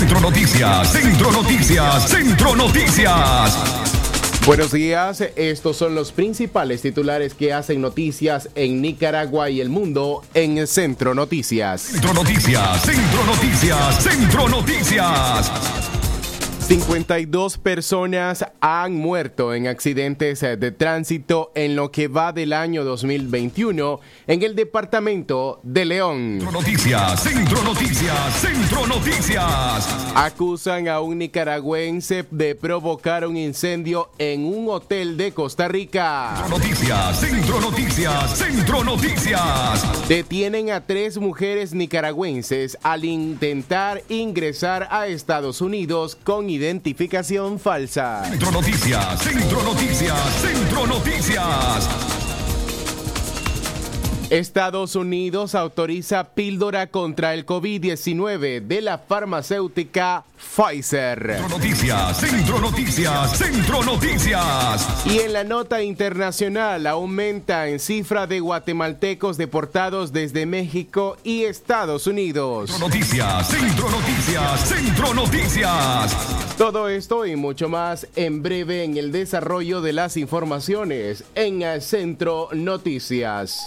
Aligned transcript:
Centro 0.00 0.18
Noticias, 0.18 0.92
Centro 0.92 1.30
Noticias, 1.30 2.08
Centro 2.08 2.56
Noticias. 2.56 3.58
Buenos 4.46 4.72
días, 4.72 5.20
estos 5.36 5.76
son 5.76 5.94
los 5.94 6.10
principales 6.10 6.80
titulares 6.80 7.34
que 7.34 7.52
hacen 7.52 7.82
noticias 7.82 8.48
en 8.54 8.80
Nicaragua 8.80 9.50
y 9.50 9.60
el 9.60 9.68
mundo 9.68 10.22
en 10.32 10.66
Centro 10.66 11.14
Noticias. 11.14 11.82
Centro 11.82 12.14
Noticias, 12.14 12.80
Centro 12.80 13.24
Noticias, 13.26 14.02
Centro 14.02 14.48
Noticias. 14.48 15.79
52 16.70 17.58
personas 17.58 18.46
han 18.60 18.94
muerto 18.94 19.54
en 19.54 19.66
accidentes 19.66 20.38
de 20.38 20.70
tránsito 20.70 21.50
en 21.56 21.74
lo 21.74 21.90
que 21.90 22.06
va 22.06 22.32
del 22.32 22.52
año 22.52 22.84
2021 22.84 23.98
en 24.28 24.42
el 24.44 24.54
departamento 24.54 25.58
de 25.64 25.84
León. 25.84 26.38
Centro 26.38 26.52
Noticias, 26.52 27.22
Centro 27.24 27.64
Noticias, 27.64 28.34
Centro 28.36 28.86
Noticias. 28.86 30.12
Acusan 30.14 30.86
a 30.86 31.00
un 31.00 31.18
nicaragüense 31.18 32.24
de 32.30 32.54
provocar 32.54 33.26
un 33.26 33.36
incendio 33.36 34.10
en 34.18 34.44
un 34.44 34.68
hotel 34.68 35.16
de 35.16 35.32
Costa 35.32 35.66
Rica. 35.66 36.36
Centro 36.36 36.56
Noticias, 36.56 37.18
Centro 37.18 37.60
Noticias, 37.60 38.38
Centro 38.38 38.84
Noticias. 38.84 40.08
Detienen 40.08 40.70
a 40.70 40.86
tres 40.86 41.18
mujeres 41.18 41.74
nicaragüenses 41.74 42.78
al 42.84 43.04
intentar 43.04 44.04
ingresar 44.08 44.86
a 44.92 45.08
Estados 45.08 45.60
Unidos 45.60 46.16
con 46.22 46.48
identificación 46.60 47.58
falsa. 47.58 48.22
Centro 48.28 48.52
Noticias, 48.52 49.22
Centro 49.22 49.62
Noticias, 49.62 50.18
Centro 50.42 50.86
Noticias. 50.86 52.29
Estados 54.30 54.94
Unidos 54.94 55.56
autoriza 55.56 56.22
píldora 56.34 56.86
contra 56.86 57.34
el 57.34 57.44
COVID-19 57.44 58.64
de 58.64 58.80
la 58.80 58.98
farmacéutica 58.98 60.22
Pfizer. 60.36 61.18
Centro 61.18 61.48
Noticias, 61.48 62.16
Centro 62.16 62.60
Noticias, 62.60 63.36
Centro 63.36 63.82
Noticias. 63.82 65.06
Y 65.06 65.18
en 65.18 65.32
la 65.32 65.42
nota 65.42 65.82
internacional 65.82 66.86
aumenta 66.86 67.66
en 67.66 67.80
cifra 67.80 68.28
de 68.28 68.38
guatemaltecos 68.38 69.36
deportados 69.36 70.12
desde 70.12 70.46
México 70.46 71.16
y 71.24 71.42
Estados 71.42 72.06
Unidos. 72.06 72.70
Centro 72.70 72.86
Noticias, 72.86 73.48
Centro 73.48 73.90
Noticias, 73.90 74.68
Centro 74.68 75.14
Noticias. 75.14 76.56
Todo 76.56 76.88
esto 76.88 77.26
y 77.26 77.34
mucho 77.34 77.68
más 77.68 78.06
en 78.14 78.44
breve 78.44 78.84
en 78.84 78.96
el 78.96 79.10
desarrollo 79.10 79.80
de 79.80 79.92
las 79.92 80.16
informaciones 80.16 81.24
en 81.34 81.62
el 81.62 81.82
Centro 81.82 82.48
Noticias. 82.52 83.66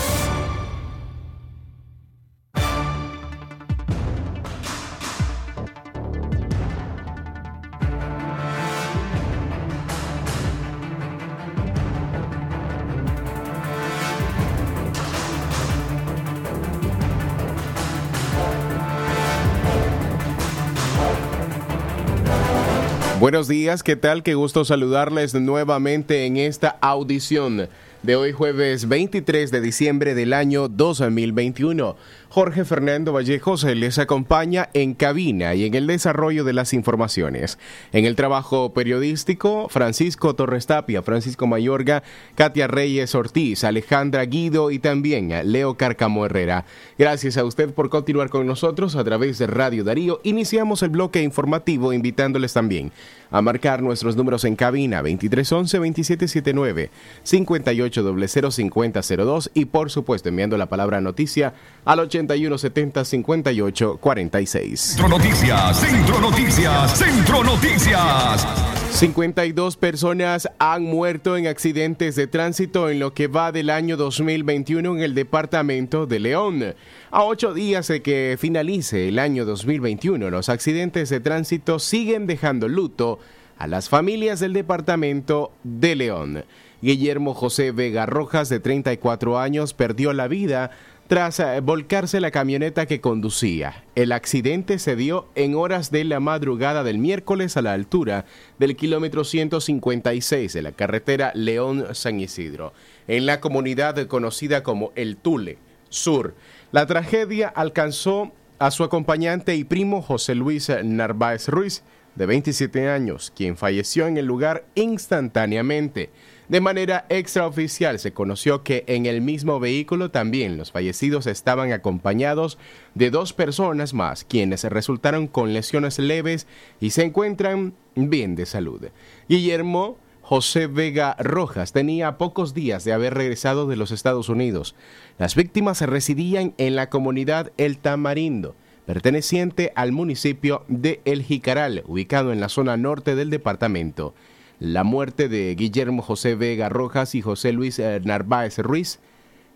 Buenos 23.31 23.47
días, 23.47 23.81
¿qué 23.81 23.95
tal? 23.95 24.23
Qué 24.23 24.33
gusto 24.33 24.65
saludarles 24.65 25.33
nuevamente 25.33 26.25
en 26.25 26.35
esta 26.35 26.77
audición 26.81 27.69
de 28.03 28.15
hoy 28.17 28.33
jueves 28.33 28.89
23 28.89 29.51
de 29.51 29.61
diciembre 29.61 30.15
del 30.15 30.33
año 30.33 30.67
2021. 30.67 31.95
Jorge 32.33 32.63
Fernando 32.63 33.11
Vallejos 33.11 33.65
les 33.65 33.99
acompaña 33.99 34.69
en 34.73 34.93
cabina 34.93 35.53
y 35.53 35.65
en 35.65 35.73
el 35.73 35.85
desarrollo 35.85 36.45
de 36.45 36.53
las 36.53 36.73
informaciones. 36.73 37.59
En 37.91 38.05
el 38.05 38.15
trabajo 38.15 38.73
periodístico, 38.73 39.67
Francisco 39.67 40.33
Torres 40.33 40.65
Tapia, 40.65 41.01
Francisco 41.01 41.45
Mayorga, 41.45 42.03
Katia 42.35 42.67
Reyes 42.67 43.15
Ortiz, 43.15 43.65
Alejandra 43.65 44.23
Guido 44.23 44.71
y 44.71 44.79
también 44.79 45.51
Leo 45.51 45.75
Carcamo 45.75 46.25
Herrera. 46.25 46.63
Gracias 46.97 47.35
a 47.35 47.43
usted 47.43 47.73
por 47.73 47.89
continuar 47.89 48.29
con 48.29 48.47
nosotros 48.47 48.95
a 48.95 49.03
través 49.03 49.37
de 49.37 49.47
Radio 49.47 49.83
Darío. 49.83 50.21
Iniciamos 50.23 50.83
el 50.83 50.91
bloque 50.91 51.21
informativo 51.21 51.91
invitándoles 51.91 52.53
también 52.53 52.93
a 53.31 53.41
marcar 53.41 53.81
nuestros 53.81 54.15
números 54.15 54.45
en 54.45 54.55
cabina 54.55 55.01
2311-2779, 55.01 56.89
5800-5002 57.25 59.49
y 59.53 59.65
por 59.65 59.89
supuesto 59.89 60.29
enviando 60.29 60.55
la 60.57 60.67
palabra 60.67 61.01
noticia 61.01 61.55
al 61.85 61.99
8170-5846. 62.27 64.77
Centro 64.77 65.09
Noticias, 65.09 65.79
Centro 65.79 66.19
Noticias, 66.19 66.97
Centro 66.97 67.43
Noticias. 67.43 68.47
52 68.91 69.77
personas 69.77 70.49
han 70.59 70.83
muerto 70.83 71.37
en 71.37 71.47
accidentes 71.47 72.15
de 72.15 72.27
tránsito 72.27 72.89
en 72.89 72.99
lo 72.99 73.13
que 73.13 73.27
va 73.27 73.51
del 73.51 73.69
año 73.69 73.97
2021 73.97 74.97
en 74.97 75.01
el 75.01 75.15
departamento 75.15 76.05
de 76.05 76.19
León. 76.19 76.75
A 77.09 77.23
ocho 77.23 77.53
días 77.53 77.87
de 77.87 78.01
que 78.01 78.37
finalice 78.39 79.07
el 79.07 79.17
año 79.17 79.45
2021, 79.45 80.29
los 80.29 80.49
accidentes 80.49 81.09
de 81.09 81.21
tránsito 81.21 81.79
siguen 81.79 82.27
dejando 82.27 82.67
luto 82.67 83.19
a 83.57 83.67
las 83.67 83.89
familias 83.89 84.39
del 84.39 84.53
departamento 84.53 85.51
de 85.63 85.95
León. 85.95 86.43
Guillermo 86.81 87.35
José 87.35 87.71
Vega 87.71 88.07
Rojas, 88.07 88.49
de 88.49 88.59
34 88.59 89.39
años, 89.39 89.73
perdió 89.73 90.13
la 90.13 90.27
vida 90.27 90.71
tras 91.11 91.41
eh, 91.41 91.59
volcarse 91.59 92.21
la 92.21 92.31
camioneta 92.31 92.85
que 92.85 93.01
conducía. 93.01 93.83
El 93.95 94.13
accidente 94.13 94.79
se 94.79 94.95
dio 94.95 95.27
en 95.35 95.55
horas 95.55 95.91
de 95.91 96.05
la 96.05 96.21
madrugada 96.21 96.85
del 96.85 96.99
miércoles 96.99 97.57
a 97.57 97.61
la 97.61 97.73
altura 97.73 98.23
del 98.59 98.77
kilómetro 98.77 99.25
156 99.25 100.53
de 100.53 100.61
la 100.61 100.71
carretera 100.71 101.33
León-San 101.35 102.21
Isidro, 102.21 102.71
en 103.09 103.25
la 103.25 103.41
comunidad 103.41 104.07
conocida 104.07 104.63
como 104.63 104.93
El 104.95 105.17
Tule 105.17 105.57
Sur. 105.89 106.33
La 106.71 106.85
tragedia 106.85 107.49
alcanzó 107.49 108.31
a 108.57 108.71
su 108.71 108.85
acompañante 108.85 109.57
y 109.57 109.65
primo 109.65 110.01
José 110.01 110.33
Luis 110.33 110.71
Narváez 110.81 111.49
Ruiz, 111.49 111.83
de 112.15 112.25
27 112.25 112.87
años, 112.87 113.33
quien 113.35 113.57
falleció 113.57 114.07
en 114.07 114.17
el 114.17 114.25
lugar 114.25 114.63
instantáneamente. 114.75 116.09
De 116.51 116.59
manera 116.59 117.05
extraoficial 117.07 117.97
se 117.97 118.11
conoció 118.11 118.61
que 118.61 118.83
en 118.87 119.05
el 119.05 119.21
mismo 119.21 119.61
vehículo 119.61 120.11
también 120.11 120.57
los 120.57 120.73
fallecidos 120.73 121.25
estaban 121.25 121.71
acompañados 121.71 122.57
de 122.93 123.09
dos 123.09 123.31
personas 123.31 123.93
más, 123.93 124.25
quienes 124.25 124.65
resultaron 124.65 125.27
con 125.27 125.53
lesiones 125.53 125.97
leves 125.97 126.47
y 126.81 126.89
se 126.89 127.05
encuentran 127.05 127.73
bien 127.95 128.35
de 128.35 128.45
salud. 128.45 128.87
Guillermo 129.29 129.97
José 130.21 130.67
Vega 130.67 131.15
Rojas 131.19 131.71
tenía 131.71 132.17
pocos 132.17 132.53
días 132.53 132.83
de 132.83 132.91
haber 132.91 133.13
regresado 133.13 133.65
de 133.65 133.77
los 133.77 133.91
Estados 133.91 134.27
Unidos. 134.27 134.75
Las 135.17 135.35
víctimas 135.35 135.79
residían 135.79 136.53
en 136.57 136.75
la 136.75 136.89
comunidad 136.89 137.53
El 137.55 137.77
Tamarindo, 137.77 138.55
perteneciente 138.85 139.71
al 139.77 139.93
municipio 139.93 140.65
de 140.67 140.99
El 141.05 141.23
Jicaral, 141.23 141.83
ubicado 141.87 142.33
en 142.33 142.41
la 142.41 142.49
zona 142.49 142.75
norte 142.75 143.15
del 143.15 143.29
departamento. 143.29 144.13
La 144.61 144.83
muerte 144.83 145.27
de 145.27 145.55
Guillermo 145.55 146.03
José 146.03 146.35
Vega 146.35 146.69
Rojas 146.69 147.15
y 147.15 147.21
José 147.23 147.51
Luis 147.51 147.79
eh, 147.79 147.99
Narváez 148.03 148.59
Ruiz 148.59 148.99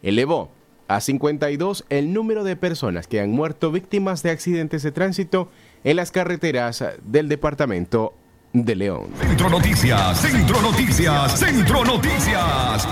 elevó 0.01 0.49
a 0.87 0.99
52 0.99 1.85
el 1.89 2.11
número 2.11 2.43
de 2.43 2.55
personas 2.55 3.05
que 3.05 3.21
han 3.21 3.29
muerto 3.29 3.71
víctimas 3.71 4.23
de 4.23 4.31
accidentes 4.31 4.81
de 4.81 4.91
tránsito 4.91 5.51
en 5.83 5.97
las 5.97 6.11
carreteras 6.11 6.83
del 7.03 7.29
departamento 7.29 8.15
de 8.51 8.75
León. 8.75 9.09
Centro 9.19 9.47
Noticias, 9.51 10.19
Centro 10.19 10.59
Noticias, 10.59 11.39
Centro 11.39 11.85
Noticias. 11.85 12.87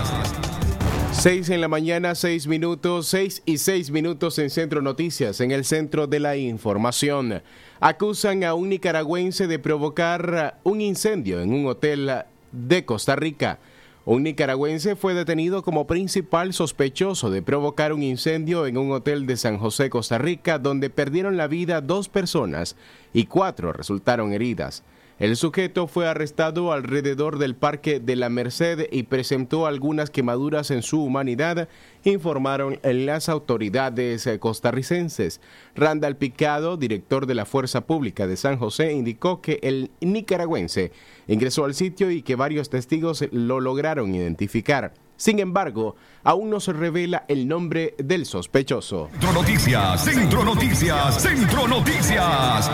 6 1.13 1.49
en 1.49 1.61
la 1.61 1.67
mañana, 1.67 2.15
6 2.15 2.47
minutos, 2.47 3.07
6 3.07 3.43
y 3.45 3.57
6 3.57 3.91
minutos 3.91 4.37
en 4.39 4.49
Centro 4.49 4.81
Noticias, 4.81 5.39
en 5.41 5.51
el 5.51 5.63
centro 5.63 6.05
de 6.05 6.19
la 6.19 6.35
información. 6.35 7.41
Acusan 7.85 8.45
a 8.45 8.53
un 8.53 8.69
nicaragüense 8.69 9.45
de 9.45 9.59
provocar 9.59 10.57
un 10.63 10.79
incendio 10.79 11.41
en 11.41 11.51
un 11.51 11.65
hotel 11.65 12.09
de 12.53 12.85
Costa 12.85 13.17
Rica. 13.17 13.59
Un 14.05 14.23
nicaragüense 14.23 14.95
fue 14.95 15.13
detenido 15.13 15.63
como 15.63 15.85
principal 15.85 16.53
sospechoso 16.53 17.29
de 17.29 17.41
provocar 17.41 17.91
un 17.91 18.01
incendio 18.01 18.67
en 18.67 18.77
un 18.77 18.93
hotel 18.93 19.25
de 19.27 19.35
San 19.35 19.57
José, 19.57 19.89
Costa 19.89 20.17
Rica, 20.17 20.59
donde 20.59 20.89
perdieron 20.89 21.35
la 21.35 21.47
vida 21.47 21.81
dos 21.81 22.07
personas 22.07 22.77
y 23.11 23.25
cuatro 23.25 23.73
resultaron 23.73 24.31
heridas. 24.31 24.83
El 25.19 25.35
sujeto 25.35 25.87
fue 25.87 26.07
arrestado 26.07 26.73
alrededor 26.73 27.37
del 27.37 27.55
Parque 27.55 27.99
de 27.99 28.15
la 28.15 28.29
Merced 28.29 28.87
y 28.91 29.03
presentó 29.03 29.67
algunas 29.67 30.09
quemaduras 30.09 30.71
en 30.71 30.81
su 30.81 31.03
humanidad, 31.03 31.69
informaron 32.03 32.79
las 32.81 33.29
autoridades 33.29 34.27
costarricenses. 34.39 35.39
Randall 35.75 36.17
Picado, 36.17 36.77
director 36.77 37.27
de 37.27 37.35
la 37.35 37.45
Fuerza 37.45 37.81
Pública 37.81 38.25
de 38.25 38.37
San 38.37 38.57
José, 38.57 38.91
indicó 38.93 39.39
que 39.39 39.59
el 39.61 39.91
nicaragüense 40.01 40.91
ingresó 41.27 41.65
al 41.65 41.75
sitio 41.75 42.09
y 42.09 42.23
que 42.23 42.35
varios 42.35 42.69
testigos 42.69 43.23
lo 43.31 43.59
lograron 43.59 44.15
identificar. 44.15 44.93
Sin 45.15 45.39
embargo, 45.39 45.95
aún 46.23 46.49
no 46.49 46.59
se 46.59 46.73
revela 46.73 47.23
el 47.27 47.47
nombre 47.47 47.93
del 47.97 48.25
sospechoso. 48.25 49.09
Centro 49.11 49.31
Noticias, 49.31 50.03
Centro 50.03 50.43
Noticias, 50.43 51.21
Centro 51.21 51.67
Noticias. 51.67 52.71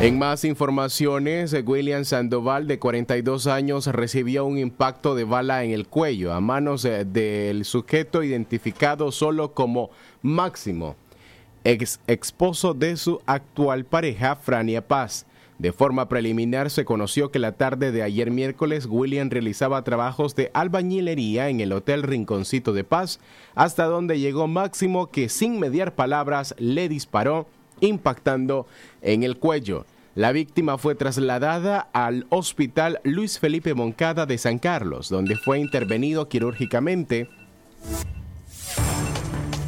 En 0.00 0.18
más 0.18 0.44
informaciones, 0.44 1.56
William 1.64 2.04
Sandoval, 2.04 2.66
de 2.66 2.80
42 2.80 3.46
años, 3.46 3.86
recibió 3.86 4.44
un 4.44 4.58
impacto 4.58 5.14
de 5.14 5.22
bala 5.22 5.62
en 5.62 5.70
el 5.70 5.86
cuello 5.86 6.34
a 6.34 6.40
manos 6.40 6.84
eh, 6.84 7.04
del 7.04 7.64
sujeto 7.64 8.24
identificado 8.24 9.12
solo 9.12 9.54
como 9.54 9.90
Máximo, 10.20 10.96
ex 11.62 12.00
esposo 12.08 12.74
de 12.74 12.96
su 12.96 13.20
actual 13.24 13.84
pareja, 13.84 14.34
Frania 14.34 14.86
Paz. 14.86 15.26
De 15.58 15.72
forma 15.72 16.08
preliminar 16.08 16.70
se 16.70 16.84
conoció 16.84 17.30
que 17.30 17.38
la 17.38 17.52
tarde 17.52 17.92
de 17.92 18.02
ayer 18.02 18.32
miércoles 18.32 18.86
William 18.90 19.30
realizaba 19.30 19.84
trabajos 19.84 20.34
de 20.34 20.50
albañilería 20.52 21.48
en 21.48 21.60
el 21.60 21.72
Hotel 21.72 22.02
Rinconcito 22.02 22.72
de 22.72 22.82
Paz, 22.82 23.20
hasta 23.54 23.84
donde 23.84 24.18
llegó 24.18 24.48
Máximo 24.48 25.12
que 25.12 25.28
sin 25.28 25.60
mediar 25.60 25.94
palabras 25.94 26.56
le 26.58 26.88
disparó, 26.88 27.46
impactando 27.80 28.66
en 29.02 29.22
el 29.22 29.38
cuello. 29.38 29.86
La 30.14 30.30
víctima 30.30 30.78
fue 30.78 30.94
trasladada 30.94 31.88
al 31.92 32.26
Hospital 32.28 33.00
Luis 33.02 33.38
Felipe 33.38 33.74
Moncada 33.74 34.26
de 34.26 34.38
San 34.38 34.58
Carlos, 34.58 35.08
donde 35.08 35.36
fue 35.36 35.58
intervenido 35.58 36.28
quirúrgicamente 36.28 37.28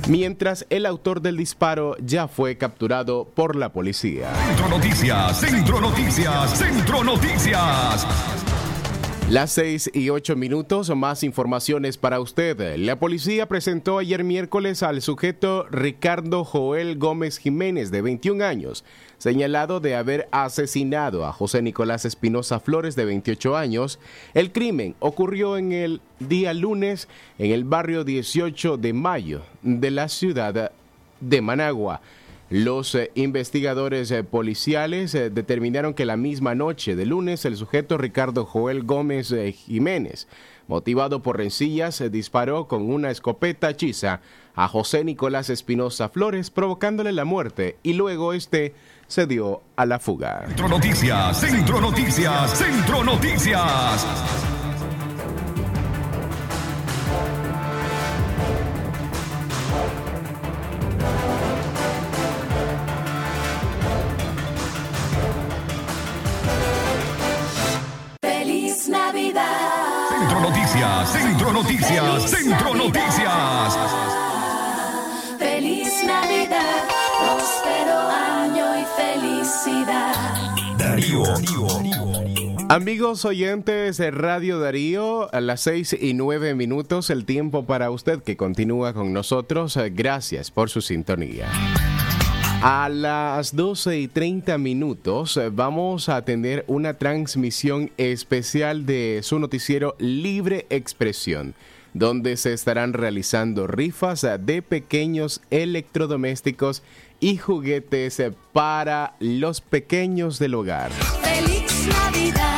mientras 0.09 0.67
el 0.71 0.87
autor 0.87 1.21
del 1.21 1.37
disparo 1.37 1.97
ya 1.99 2.29
fue 2.29 2.57
capturado 2.57 3.25
por 3.25 3.57
la 3.57 3.73
policía. 3.73 4.33
Centro 4.35 4.69
Noticias, 4.69 5.41
Centro 5.41 5.81
Noticias, 5.81 6.59
Centro 6.59 7.05
Noticias. 7.05 8.07
Las 9.29 9.51
6 9.55 9.91
y 9.93 10.11
8 10.11 10.37
minutos, 10.37 10.89
más 10.95 11.25
informaciones 11.25 11.99
para 11.99 12.21
usted. 12.21 12.77
La 12.77 13.01
policía 13.01 13.49
presentó 13.49 13.99
ayer 13.99 14.23
miércoles 14.23 14.85
al 14.85 15.03
sujeto 15.03 15.67
Ricardo 15.69 16.45
Joel 16.45 16.97
Gómez 16.97 17.39
Jiménez, 17.39 17.91
de 17.91 18.03
21 18.03 18.45
años, 18.45 18.85
señalado 19.19 19.81
de 19.81 19.97
haber 19.97 20.29
asesinado 20.31 21.27
a 21.27 21.33
José 21.33 21.61
Nicolás 21.61 22.05
Espinosa 22.05 22.61
Flores, 22.61 22.95
de 22.95 23.05
28 23.05 23.57
años. 23.57 23.99
El 24.33 24.53
crimen 24.53 24.95
ocurrió 25.01 25.57
en 25.57 25.73
el 25.73 26.01
día 26.21 26.55
lunes 26.55 27.09
en 27.41 27.51
el 27.51 27.65
barrio 27.65 28.05
18 28.05 28.77
de 28.77 28.93
mayo 28.93 29.43
de 29.63 29.91
la 29.91 30.09
ciudad 30.09 30.71
de 31.21 31.41
Managua. 31.41 32.01
Los 32.49 32.95
eh, 32.95 33.11
investigadores 33.15 34.11
eh, 34.13 34.23
policiales 34.23 35.15
eh, 35.17 35.31
determinaron 35.31 35.95
que 35.95 36.05
la 36.05 36.17
misma 36.17 36.55
noche 36.55 36.95
de 36.95 37.05
lunes 37.05 37.45
el 37.45 37.57
sujeto 37.57 37.99
Ricardo 37.99 38.45
Joel 38.45 38.85
Gómez 38.85 39.35
Jiménez, 39.67 40.29
motivado 40.69 41.23
por 41.23 41.39
rencillas, 41.39 42.03
disparó 42.13 42.69
con 42.69 42.89
una 42.89 43.11
escopeta 43.11 43.71
hechiza 43.71 44.21
a 44.55 44.69
José 44.69 45.03
Nicolás 45.05 45.51
Espinosa 45.51 46.09
Flores, 46.09 46.51
provocándole 46.51 47.13
la 47.13 47.25
muerte 47.25 47.79
y 47.83 47.95
luego 47.95 48.33
este 48.33 48.75
se 49.09 49.27
dio 49.27 49.63
a 49.75 49.85
la 49.85 49.99
fuga. 49.99 50.45
Centro 50.47 50.69
Noticias, 50.69 51.41
Centro 51.41 51.81
Noticias, 51.81 52.59
Centro 52.59 53.05
Noticias. 53.05 54.46
Centro 70.37 70.51
Noticias, 70.51 71.13
Centro 71.13 71.53
Noticias, 71.53 72.31
Centro 72.31 72.75
Noticias. 72.75 73.79
Feliz 75.39 76.05
Navidad. 76.07 76.85
Próspero 77.19 77.99
año 78.11 78.67
y 78.79 78.85
felicidad. 79.01 80.15
Darío. 80.77 81.23
Amigos 82.69 83.25
oyentes 83.25 83.97
de 83.97 84.11
Radio 84.11 84.59
Darío, 84.59 85.33
a 85.33 85.41
las 85.41 85.63
6 85.63 85.97
y 86.03 86.13
9 86.13 86.55
minutos 86.55 87.09
el 87.09 87.25
tiempo 87.25 87.65
para 87.65 87.91
usted 87.91 88.23
que 88.23 88.37
continúa 88.37 88.93
con 88.93 89.15
nosotros. 89.15 89.79
Gracias 89.95 90.51
por 90.51 90.69
su 90.69 90.83
sintonía. 90.83 91.49
A 92.69 92.89
las 92.89 93.55
12 93.55 93.97
y 94.01 94.09
30 94.09 94.59
minutos 94.59 95.37
eh, 95.37 95.51
vamos 95.53 96.09
a 96.09 96.25
tener 96.25 96.65
una 96.67 96.95
transmisión 96.95 97.93
especial 97.97 98.87
de 98.87 99.21
su 99.23 99.39
noticiero 99.39 99.95
Libre 100.01 100.67
Expresión, 100.69 101.55
donde 101.95 102.37
se 102.37 102.53
estarán 102.53 102.93
realizando 102.93 103.69
rifas 103.69 104.25
eh, 104.25 104.37
de 104.41 104.63
pequeños 104.63 105.43
electrodomésticos 105.51 106.83
y 107.21 107.37
juguetes 107.37 108.19
eh, 108.19 108.33
para 108.53 109.15
los 109.21 109.61
pequeños 109.61 110.41
del 110.41 110.57
hogar. 110.57 110.91
Feliz 111.23 111.87
Navidad. 111.87 112.56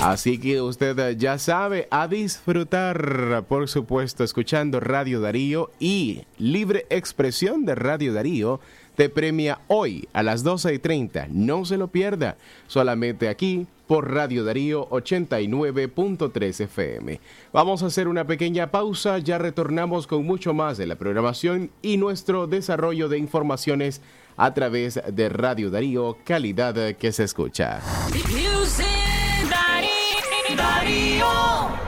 Así 0.00 0.38
que 0.38 0.62
usted 0.62 0.96
eh, 0.98 1.16
ya 1.16 1.38
sabe, 1.38 1.88
a 1.90 2.06
disfrutar, 2.06 3.44
por 3.48 3.68
supuesto, 3.68 4.22
escuchando 4.22 4.78
Radio 4.78 5.20
Darío 5.20 5.72
y 5.80 6.22
Libre 6.38 6.86
Expresión 6.88 7.64
de 7.64 7.74
Radio 7.74 8.12
Darío 8.12 8.60
te 8.94 9.08
premia 9.08 9.58
hoy 9.66 10.08
a 10.12 10.22
las 10.22 10.44
12 10.44 10.74
y 10.74 10.78
30. 10.78 11.26
No 11.30 11.64
se 11.64 11.76
lo 11.76 11.88
pierda, 11.88 12.36
solamente 12.68 13.28
aquí 13.28 13.66
por 13.88 14.12
Radio 14.12 14.44
Darío 14.44 14.88
89.3 14.90 16.60
FM. 16.60 17.20
Vamos 17.52 17.82
a 17.82 17.86
hacer 17.86 18.06
una 18.06 18.24
pequeña 18.24 18.70
pausa, 18.70 19.18
ya 19.18 19.38
retornamos 19.38 20.06
con 20.06 20.24
mucho 20.24 20.54
más 20.54 20.78
de 20.78 20.86
la 20.86 20.94
programación 20.94 21.70
y 21.82 21.96
nuestro 21.96 22.46
desarrollo 22.46 23.08
de 23.08 23.18
informaciones 23.18 24.00
a 24.36 24.54
través 24.54 25.00
de 25.12 25.28
Radio 25.28 25.70
Darío, 25.70 26.18
calidad 26.24 26.94
que 26.96 27.10
se 27.10 27.24
escucha. 27.24 27.80
Music 30.78 31.18
Darío. 31.18 31.87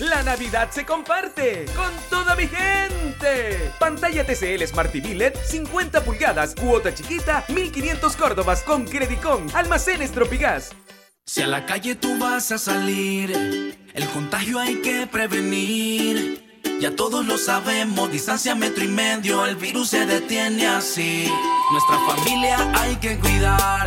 La 0.00 0.24
Navidad 0.24 0.72
se 0.72 0.84
comparte 0.84 1.66
con 1.76 1.88
toda 2.10 2.34
mi 2.34 2.48
gente. 2.48 3.70
Pantalla 3.78 4.26
TCL 4.26 4.64
Smart 4.66 4.90
TV 4.90 5.14
LED 5.14 5.34
50 5.36 6.02
pulgadas, 6.04 6.56
cuota 6.56 6.92
chiquita, 6.92 7.44
1500 7.46 8.16
Córdobas 8.16 8.64
con 8.64 8.86
Credicón, 8.86 9.46
almacenes 9.54 10.10
Tropigas. 10.10 10.72
Si 11.24 11.42
a 11.42 11.46
la 11.46 11.64
calle 11.64 11.94
tú 11.94 12.18
vas 12.18 12.50
a 12.50 12.58
salir, 12.58 13.30
el 13.94 14.08
contagio 14.08 14.58
hay 14.58 14.82
que 14.82 15.06
prevenir. 15.06 16.60
Ya 16.80 16.96
todos 16.96 17.24
lo 17.24 17.38
sabemos, 17.38 18.10
distancia 18.10 18.56
metro 18.56 18.82
y 18.82 18.88
medio, 18.88 19.46
el 19.46 19.54
virus 19.54 19.90
se 19.90 20.06
detiene 20.06 20.66
así. 20.66 21.30
Nuestra 21.70 22.00
familia 22.00 22.58
hay 22.74 22.96
que 22.96 23.16
cuidar, 23.16 23.86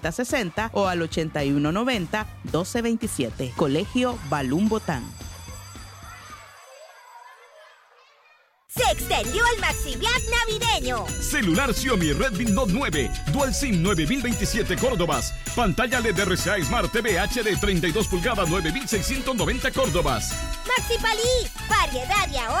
6060 0.01 0.71
o 0.73 0.87
al 0.87 1.01
8190 1.01 2.27
1227. 2.43 3.53
Colegio 3.55 4.17
Balún 4.29 4.67
Botán. 4.67 5.03
Se 8.73 8.83
extendió 8.89 9.43
el 9.53 9.59
MaxiViat 9.59 10.21
navideño. 10.31 11.05
Celular 11.19 11.73
Xiaomi 11.73 12.13
Redmi 12.13 12.45
Note 12.45 12.71
9, 12.73 13.11
Dual 13.33 13.53
SIM 13.53 13.83
9027 13.83 14.77
Córdobas. 14.77 15.33
Pantalla 15.53 15.99
LED 15.99 16.17
RCA 16.19 16.57
Smart 16.63 16.89
TV 16.89 17.19
HD 17.19 17.59
32 17.59 18.07
pulgadas 18.07 18.49
9690 18.49 19.71
Córdobas. 19.71 20.31
Maxi 20.65 20.97
Palí, 21.01 21.51
variedad 21.67 22.29
y 22.31 22.37
ahorro 22.37 22.60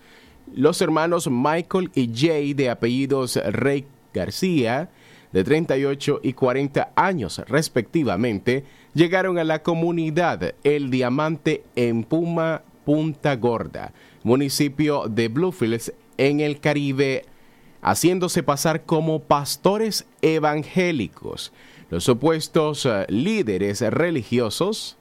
Los 0.54 0.82
hermanos 0.82 1.30
Michael 1.30 1.92
y 1.96 2.10
Jay, 2.14 2.54
de 2.54 2.70
apellidos 2.70 3.36
Rey 3.36 3.86
García, 4.14 4.90
de 5.32 5.44
38 5.44 6.20
y 6.24 6.34
40 6.34 6.92
años 6.96 7.42
respectivamente, 7.48 8.66
llegaron 8.94 9.38
a 9.38 9.44
la 9.44 9.64
comunidad 9.64 10.56
El 10.64 10.90
Diamante 10.90 11.64
en 11.76 12.04
Puma, 12.04 12.64
Punta 12.86 13.36
Gorda, 13.36 13.94
municipio 14.24 15.08
de 15.08 15.28
Bluefields, 15.28 15.94
en 16.18 16.40
el 16.40 16.60
Caribe, 16.60 17.26
haciéndose 17.82 18.44
pasar 18.44 18.84
como 18.84 19.24
pastores 19.24 20.06
evangélicos. 20.22 21.52
Los 21.90 22.04
supuestos 22.04 22.86
eh, 22.86 23.06
líderes 23.10 23.82
religiosos 23.82 24.98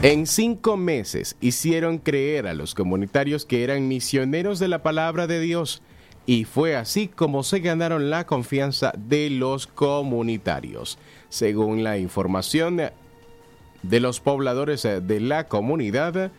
En 0.00 0.28
cinco 0.28 0.76
meses 0.76 1.36
hicieron 1.40 1.98
creer 1.98 2.46
a 2.46 2.54
los 2.54 2.76
comunitarios 2.76 3.44
que 3.44 3.64
eran 3.64 3.88
misioneros 3.88 4.60
de 4.60 4.68
la 4.68 4.82
palabra 4.84 5.26
de 5.26 5.40
Dios 5.40 5.82
y 6.28 6.44
fue 6.44 6.76
así 6.76 7.08
como 7.08 7.42
se 7.42 7.60
ganaron 7.60 8.10
la 8.10 8.26
confianza 8.26 8.92
de 8.98 9.30
los 9.30 9.66
comunitarios. 9.66 10.98
Según 11.30 11.82
la 11.82 11.96
información 11.96 12.82
de 13.82 14.00
los 14.00 14.20
pobladores 14.20 14.82
de 14.82 15.20
la 15.20 15.48
comunidad, 15.48 16.30